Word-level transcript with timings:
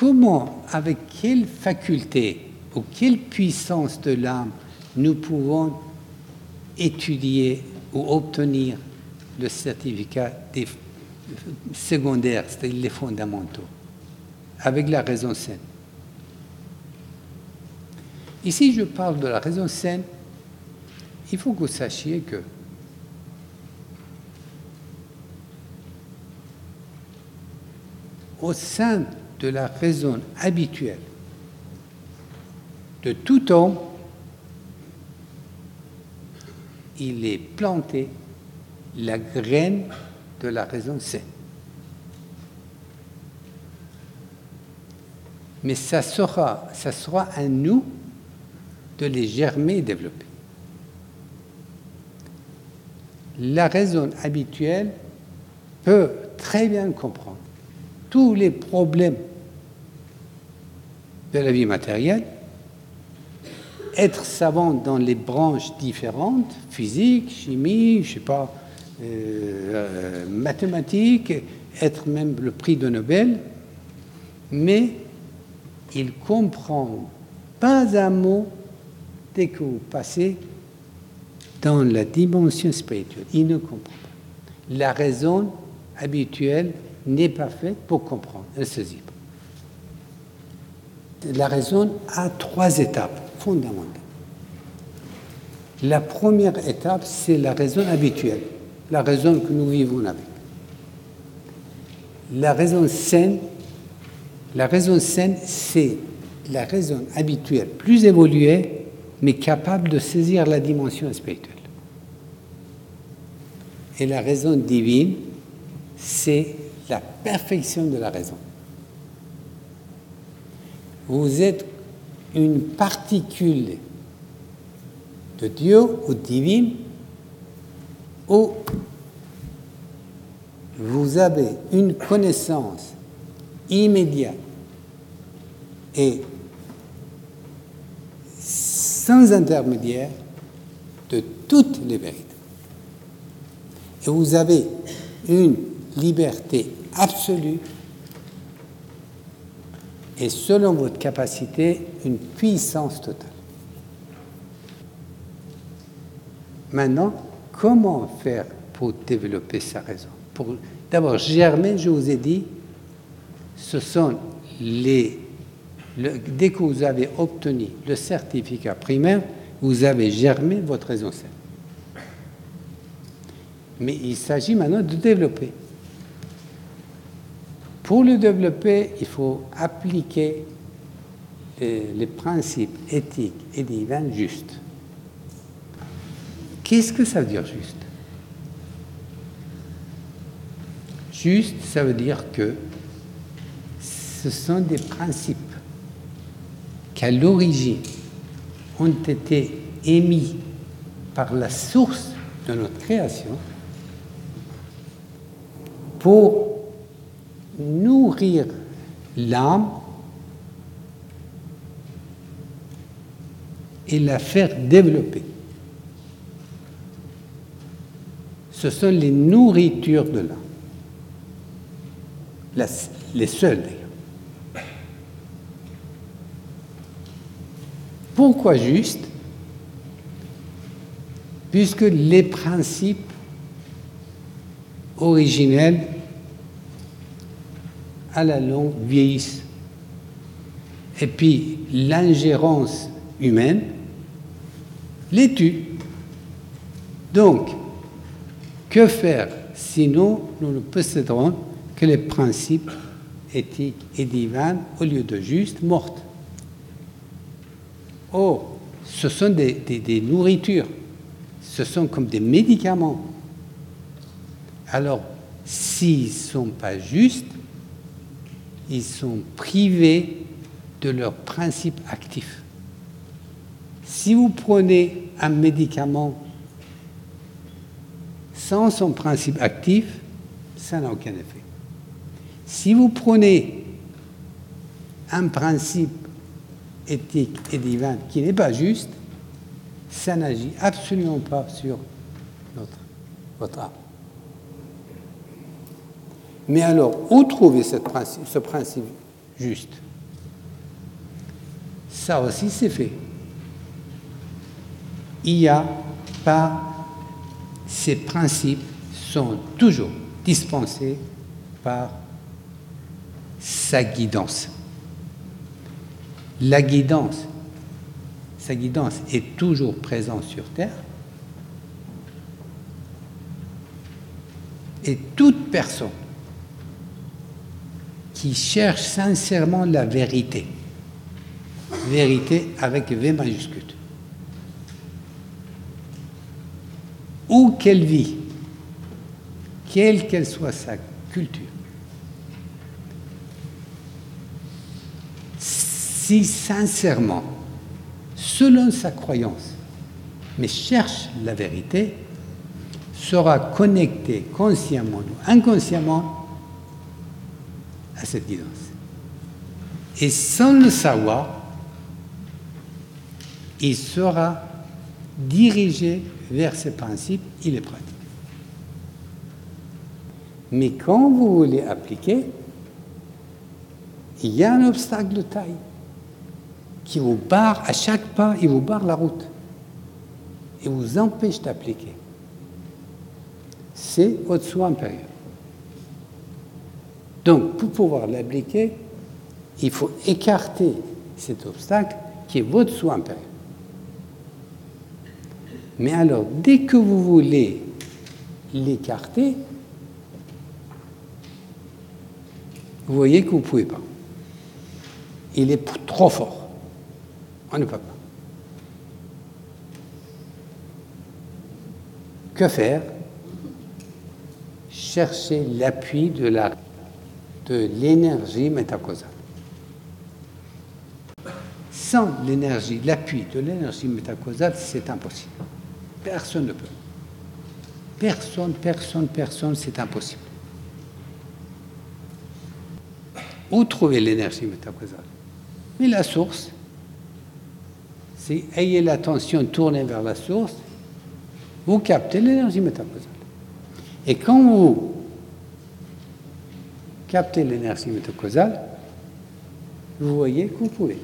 comment, 0.00 0.64
avec 0.72 0.96
quelle 1.20 1.44
faculté 1.44 2.40
ou 2.74 2.82
quelle 2.90 3.18
puissance 3.18 4.00
de 4.00 4.12
l'âme 4.12 4.50
nous 4.96 5.14
pouvons 5.16 5.74
étudier 6.78 7.62
ou 7.92 8.10
obtenir 8.10 8.78
le 9.38 9.46
certificat 9.50 10.32
des 10.54 10.66
secondaires, 11.74 12.44
c'est-à-dire 12.48 12.82
les 12.82 12.88
fondamentaux, 12.88 13.66
avec 14.60 14.88
la 14.88 15.02
raison 15.02 15.34
saine. 15.34 15.58
Ici, 18.42 18.72
je 18.72 18.84
parle 18.84 19.20
de 19.20 19.28
la 19.28 19.38
raison 19.38 19.68
saine. 19.68 20.02
Il 21.30 21.38
faut 21.38 21.52
que 21.52 21.58
vous 21.58 21.66
sachiez 21.66 22.20
que 22.20 22.40
au 28.40 28.54
sein 28.54 29.04
de 29.40 29.48
la 29.48 29.66
raison 29.66 30.20
habituelle 30.40 30.98
de 33.02 33.12
tout 33.12 33.50
homme, 33.50 33.76
il 36.98 37.24
est 37.24 37.38
planté 37.38 38.08
la 38.96 39.18
graine 39.18 39.84
de 40.40 40.48
la 40.48 40.64
raison 40.64 40.98
saine. 41.00 41.22
Mais 45.62 45.74
ça 45.74 46.02
sera, 46.02 46.68
ça 46.72 46.92
sera 46.92 47.22
à 47.34 47.44
nous 47.44 47.84
de 48.98 49.06
les 49.06 49.26
germer 49.26 49.78
et 49.78 49.82
développer. 49.82 50.26
La 53.38 53.68
raison 53.68 54.10
habituelle 54.22 54.92
peut 55.84 56.10
très 56.36 56.68
bien 56.68 56.90
comprendre 56.92 57.38
tous 58.10 58.34
les 58.34 58.50
problèmes 58.50 59.16
de 61.32 61.38
la 61.38 61.52
vie 61.52 61.66
matérielle, 61.66 62.24
être 63.96 64.24
savant 64.24 64.72
dans 64.72 64.98
les 64.98 65.14
branches 65.14 65.76
différentes, 65.78 66.54
physique, 66.70 67.30
chimie, 67.30 68.02
je 68.02 68.14
sais 68.14 68.20
pas, 68.20 68.52
euh, 69.02 69.04
euh, 69.74 70.26
mathématiques, 70.28 71.32
être 71.80 72.06
même 72.08 72.36
le 72.40 72.50
prix 72.50 72.76
de 72.76 72.88
Nobel, 72.88 73.38
mais 74.50 74.90
il 75.94 76.12
comprend 76.12 77.10
pas 77.58 77.96
un 77.96 78.10
mot 78.10 78.48
dès 79.34 79.48
que 79.48 79.62
vous 79.62 79.80
passez 79.90 80.36
dans 81.62 81.82
la 81.82 82.04
dimension 82.04 82.72
spirituelle. 82.72 83.24
Il 83.34 83.46
ne 83.46 83.58
comprend 83.58 83.76
pas. 83.78 84.08
La 84.70 84.92
raison 84.92 85.52
habituelle 85.98 86.72
n'est 87.06 87.28
pas 87.28 87.48
faite 87.48 87.76
pour 87.86 88.04
comprendre, 88.04 88.44
elle 88.56 88.66
saisit 88.66 88.96
pas. 88.96 89.12
La 91.34 91.48
raison 91.48 91.90
a 92.08 92.30
trois 92.30 92.78
étapes 92.78 93.20
fondamentales. 93.38 94.00
La 95.82 96.00
première 96.00 96.66
étape, 96.68 97.02
c'est 97.04 97.38
la 97.38 97.54
raison 97.54 97.86
habituelle, 97.86 98.40
la 98.90 99.02
raison 99.02 99.38
que 99.40 99.52
nous 99.52 99.68
vivons 99.68 100.04
avec. 100.04 100.22
La 102.34 102.52
raison 102.52 102.86
saine, 102.86 103.38
la 104.54 104.66
raison 104.66 104.98
saine, 105.00 105.36
c'est 105.44 105.96
la 106.50 106.64
raison 106.64 107.04
habituelle 107.14 107.68
plus 107.68 108.04
évoluée, 108.04 108.86
mais 109.22 109.34
capable 109.34 109.88
de 109.88 109.98
saisir 109.98 110.46
la 110.46 110.60
dimension 110.60 111.12
spirituelle. 111.12 111.54
Et 113.98 114.06
la 114.06 114.20
raison 114.20 114.56
divine, 114.56 115.14
c'est 115.96 116.56
la 116.88 117.00
perfection 117.00 117.84
de 117.86 117.98
la 117.98 118.10
raison. 118.10 118.36
Vous 121.10 121.42
êtes 121.42 121.66
une 122.36 122.60
particule 122.60 123.78
de 125.40 125.48
Dieu 125.48 125.80
ou 126.06 126.14
divine 126.14 126.76
où 128.28 128.50
vous 130.78 131.18
avez 131.18 131.48
une 131.72 131.94
connaissance 131.94 132.92
immédiate 133.68 134.36
et 135.96 136.20
sans 138.38 139.32
intermédiaire 139.32 140.10
de 141.10 141.24
toutes 141.48 141.80
les 141.88 141.98
vérités. 141.98 142.24
Et 144.06 144.10
vous 144.10 144.36
avez 144.36 144.64
une 145.28 145.56
liberté 145.96 146.70
absolue 146.94 147.58
et 150.20 150.28
selon 150.28 150.74
votre 150.74 150.98
capacité, 150.98 151.80
une 152.04 152.18
puissance 152.18 153.00
totale. 153.00 153.26
Maintenant, 156.72 157.14
comment 157.52 158.06
faire 158.22 158.44
pour 158.74 158.92
développer 158.92 159.60
sa 159.60 159.80
raison? 159.80 160.08
Pour, 160.34 160.56
D'abord, 160.90 161.18
germer, 161.18 161.78
je 161.78 161.88
vous 161.88 162.10
ai 162.10 162.16
dit, 162.16 162.44
ce 163.56 163.80
sont 163.80 164.16
les... 164.60 165.18
dès 165.96 166.50
que 166.50 166.62
vous 166.62 166.82
avez 166.82 167.08
obtenu 167.16 167.68
le 167.86 167.96
certificat 167.96 168.74
primaire, 168.74 169.22
vous 169.62 169.84
avez 169.84 170.10
germé 170.10 170.60
votre 170.60 170.88
raison 170.88 171.12
saine. 171.12 171.30
Mais 173.78 173.94
il 173.94 174.16
s'agit 174.16 174.54
maintenant 174.54 174.82
de 174.82 174.94
développer. 174.94 175.52
Pour 177.90 178.04
le 178.04 178.18
développer, 178.18 178.92
il 179.00 179.06
faut 179.08 179.42
appliquer 179.52 180.44
les, 181.60 182.06
principes 182.06 182.78
éthiques 182.88 183.34
et 183.52 183.64
divins 183.64 184.12
justes. 184.12 184.60
Qu'est-ce 186.62 186.92
que 186.92 187.04
ça 187.04 187.20
veut 187.20 187.26
dire 187.26 187.44
juste? 187.44 187.74
Juste, 191.12 191.56
ça 191.64 191.82
veut 191.82 191.94
dire 191.94 192.30
que 192.30 192.54
ce 193.80 194.30
sont 194.30 194.60
des 194.60 194.78
principes 194.78 195.36
qu'à 196.94 197.10
l'origine 197.10 197.82
ont 198.78 198.94
été 199.08 199.50
émis 199.84 200.36
par 201.12 201.34
la 201.34 201.50
source 201.50 202.12
de 202.46 202.54
notre 202.54 202.78
création 202.78 203.36
pour 205.98 206.49
nourrir 207.60 208.46
l'âme 209.16 209.68
et 213.88 213.98
la 213.98 214.18
faire 214.18 214.56
développer. 214.56 215.22
Ce 218.52 218.70
sont 218.70 218.90
les 218.90 219.10
nourritures 219.10 220.04
de 220.04 220.28
l'âme, 222.56 222.68
les 223.14 223.26
seules 223.26 223.62
Pourquoi 228.14 228.54
juste? 228.56 229.08
Puisque 231.50 231.80
les 231.80 232.22
principes 232.22 233.10
originels 234.98 235.86
à 238.14 238.24
la 238.24 238.40
longue 238.40 238.74
vieillissent. 238.86 239.42
Et 241.00 241.06
puis 241.06 241.58
l'ingérence 241.72 242.88
humaine 243.20 243.62
les 245.12 245.34
tue. 245.34 245.64
Donc, 247.12 247.50
que 248.68 248.86
faire 248.86 249.28
sinon 249.54 250.22
nous 250.40 250.52
ne 250.52 250.60
posséderons 250.60 251.34
que 251.76 251.86
les 251.86 251.98
principes 251.98 252.70
éthiques 253.34 253.86
et 253.96 254.04
divins 254.04 254.56
au 254.80 254.84
lieu 254.84 255.02
de 255.02 255.20
juste 255.20 255.62
mortes? 255.62 256.02
Oh, 258.12 258.42
ce 258.84 259.08
sont 259.08 259.30
des, 259.30 259.52
des 259.54 260.00
nourritures, 260.00 260.66
ce 261.42 261.64
sont 261.64 261.86
comme 261.86 262.06
des 262.06 262.20
médicaments. 262.20 263.04
Alors, 264.68 265.00
s'ils 265.44 266.04
ne 266.04 266.10
sont 266.10 266.46
pas 266.46 266.78
justes, 266.78 267.26
ils 268.70 268.84
sont 268.84 269.18
privés 269.36 270.24
de 270.80 270.90
leur 270.90 271.12
principe 271.12 271.80
actif. 271.90 272.42
Si 273.84 274.14
vous 274.14 274.28
prenez 274.28 275.10
un 275.20 275.28
médicament 275.28 276.14
sans 278.32 278.70
son 278.70 278.92
principe 278.92 279.40
actif, 279.42 279.84
ça 280.56 280.80
n'a 280.80 280.90
aucun 280.90 281.10
effet. 281.10 281.42
Si 282.46 282.72
vous 282.72 282.88
prenez 282.88 283.64
un 285.10 285.28
principe 285.28 286.06
éthique 286.86 287.36
et 287.52 287.58
divin 287.58 287.96
qui 288.08 288.22
n'est 288.22 288.32
pas 288.32 288.52
juste, 288.52 288.90
ça 289.90 290.16
n'agit 290.16 290.52
absolument 290.60 291.18
pas 291.18 291.48
sur 291.48 291.78
notre, 292.56 292.78
votre 293.38 293.58
âme. 293.58 293.79
Mais 296.50 296.62
alors, 296.62 297.12
où 297.12 297.22
trouver 297.22 297.62
ce 297.62 297.76
principe, 297.76 298.84
juste? 299.38 299.72
Ça 301.88 302.20
aussi, 302.20 302.50
c'est 302.50 302.68
fait. 302.68 302.90
Il 305.22 305.36
n'y 305.36 305.46
a 305.46 305.64
pas. 306.24 306.60
Ces 307.68 307.94
principes 307.94 308.64
sont 308.92 309.38
toujours 309.58 309.90
dispensés 310.24 310.98
par 311.62 311.92
sa 313.38 313.84
guidance. 313.84 314.48
La 316.40 316.62
guidance, 316.62 317.28
sa 318.40 318.56
guidance 318.56 318.96
est 319.12 319.36
toujours 319.36 319.76
présente 319.76 320.24
sur 320.24 320.42
Terre. 320.50 320.74
Et 324.84 324.96
toute 325.14 325.52
personne 325.52 325.90
qui 328.20 328.34
cherche 328.34 328.82
sincèrement 328.82 329.64
la 329.64 329.86
vérité, 329.86 330.44
vérité 331.88 332.50
avec 332.60 332.92
V 332.92 333.12
majuscule, 333.12 333.62
où 337.30 337.52
qu'elle 337.52 337.82
vit, 337.82 338.16
quelle 339.72 340.06
qu'elle 340.06 340.26
soit 340.26 340.52
sa 340.52 340.72
culture, 341.10 341.46
si 345.38 346.22
sincèrement, 346.22 347.24
selon 348.16 348.70
sa 348.70 348.90
croyance, 348.90 349.54
mais 350.38 350.48
cherche 350.48 351.08
la 351.24 351.32
vérité, 351.32 351.94
sera 352.94 353.38
connecté 353.38 354.26
consciemment 354.36 354.98
ou 354.98 355.14
inconsciemment 355.26 356.19
à 358.00 358.06
cette 358.06 358.26
guidance. 358.26 358.46
Et 360.00 360.10
sans 360.10 360.52
le 360.52 360.70
savoir, 360.70 361.28
il 363.60 363.76
sera 363.76 364.40
dirigé 365.18 366.02
vers 366.30 366.54
ces 366.54 366.70
principes, 366.70 367.22
il 367.44 367.56
est 367.56 367.60
pratique. 367.60 367.86
Mais 370.52 370.70
quand 370.70 371.10
vous 371.10 371.36
voulez 371.36 371.62
appliquer, 371.62 372.26
il 374.22 374.34
y 374.34 374.44
a 374.44 374.54
un 374.54 374.66
obstacle 374.66 375.12
de 375.14 375.22
taille 375.22 375.54
qui 376.84 376.98
vous 376.98 377.16
barre 377.16 377.62
à 377.66 377.72
chaque 377.72 378.04
pas, 378.14 378.34
il 378.40 378.48
vous 378.48 378.60
barre 378.60 378.84
la 378.84 378.94
route 378.94 379.26
et 380.64 380.68
vous 380.68 380.98
empêche 380.98 381.40
d'appliquer. 381.40 381.94
C'est 383.74 384.16
votre 384.26 384.44
soi 384.44 384.68
intérieur. 384.68 385.08
Donc, 387.30 387.58
pour 387.58 387.70
pouvoir 387.70 388.08
l'appliquer, 388.08 388.72
il 389.62 389.70
faut 389.70 389.92
écarter 390.04 390.72
cet 391.16 391.46
obstacle 391.46 391.94
qui 392.26 392.38
est 392.38 392.42
votre 392.42 392.72
soi 392.72 392.94
intérieur. 392.94 393.22
Mais 395.78 395.92
alors, 395.92 396.24
dès 396.24 396.62
que 396.62 396.76
vous 396.76 397.04
voulez 397.04 397.62
l'écarter, 398.52 399.36
vous 402.88 402.96
voyez 402.96 403.24
que 403.24 403.30
vous 403.30 403.36
ne 403.38 403.42
pouvez 403.42 403.64
pas. 403.64 403.80
Il 405.36 405.52
est 405.52 405.64
trop 405.86 406.08
fort. 406.08 406.48
On 407.52 407.58
ne 407.58 407.64
peut 407.64 407.78
pas. 407.78 407.94
Que 412.34 412.48
faire? 412.48 412.82
Chercher 414.68 415.44
l'appui 415.44 416.10
de 416.10 416.26
la 416.26 416.56
l'énergie 417.54 418.50
métacausale. 418.50 419.08
Sans 421.70 422.08
l'énergie, 422.24 422.80
l'appui 422.84 423.24
de 423.32 423.40
l'énergie 423.40 423.88
métacausale, 423.88 424.54
c'est 424.56 424.88
impossible. 424.88 425.32
Personne 426.04 426.46
ne 426.46 426.52
peut. 426.52 426.66
Personne, 427.98 428.52
personne, 428.52 429.08
personne, 429.08 429.54
c'est 429.54 429.78
impossible. 429.78 430.22
Où 433.50 433.64
trouver 433.64 434.00
l'énergie 434.00 434.46
métacausale 434.46 435.04
Mais 435.78 435.88
la 435.88 436.02
source, 436.02 436.50
c'est 438.16 438.44
ayez 438.56 438.80
l'attention 438.80 439.44
tournée 439.44 439.82
vers 439.82 440.02
la 440.02 440.14
source, 440.14 440.54
vous 441.66 441.80
captez 441.80 442.20
l'énergie 442.20 442.60
métacausale. 442.60 443.08
Et 444.06 444.14
quand 444.14 444.40
vous 444.40 444.89
captez 447.10 447.44
l'énergie 447.44 447.90
métacausale, 447.90 448.60
vous 449.98 450.16
voyez 450.16 450.46
que 450.46 450.58
vous 450.58 450.68
pouvez. 450.68 450.98